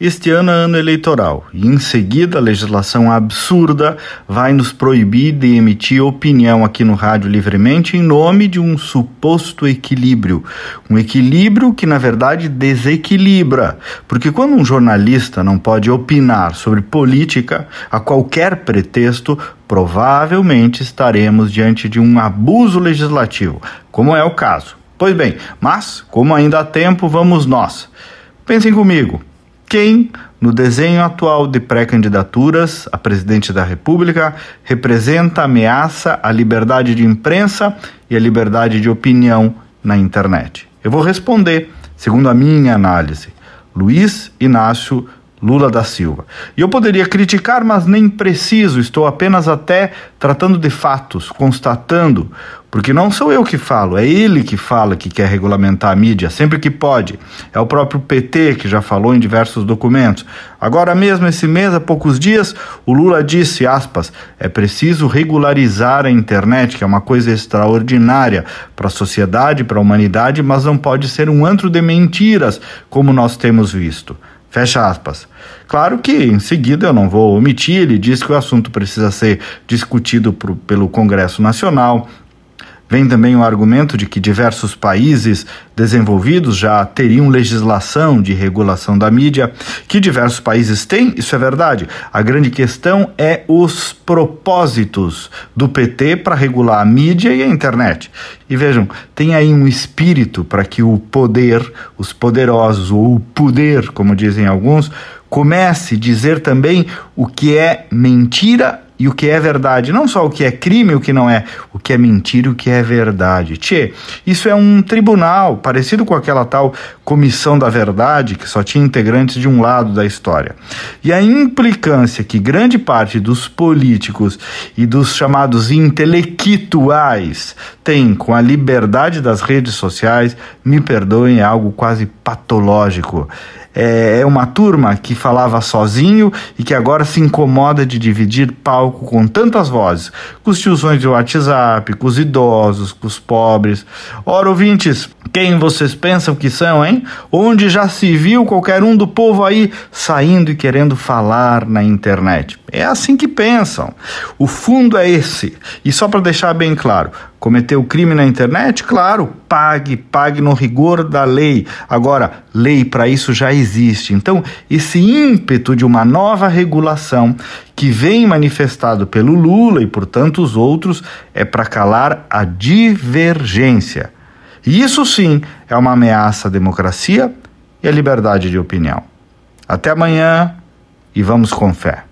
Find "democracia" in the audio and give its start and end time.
176.50-177.32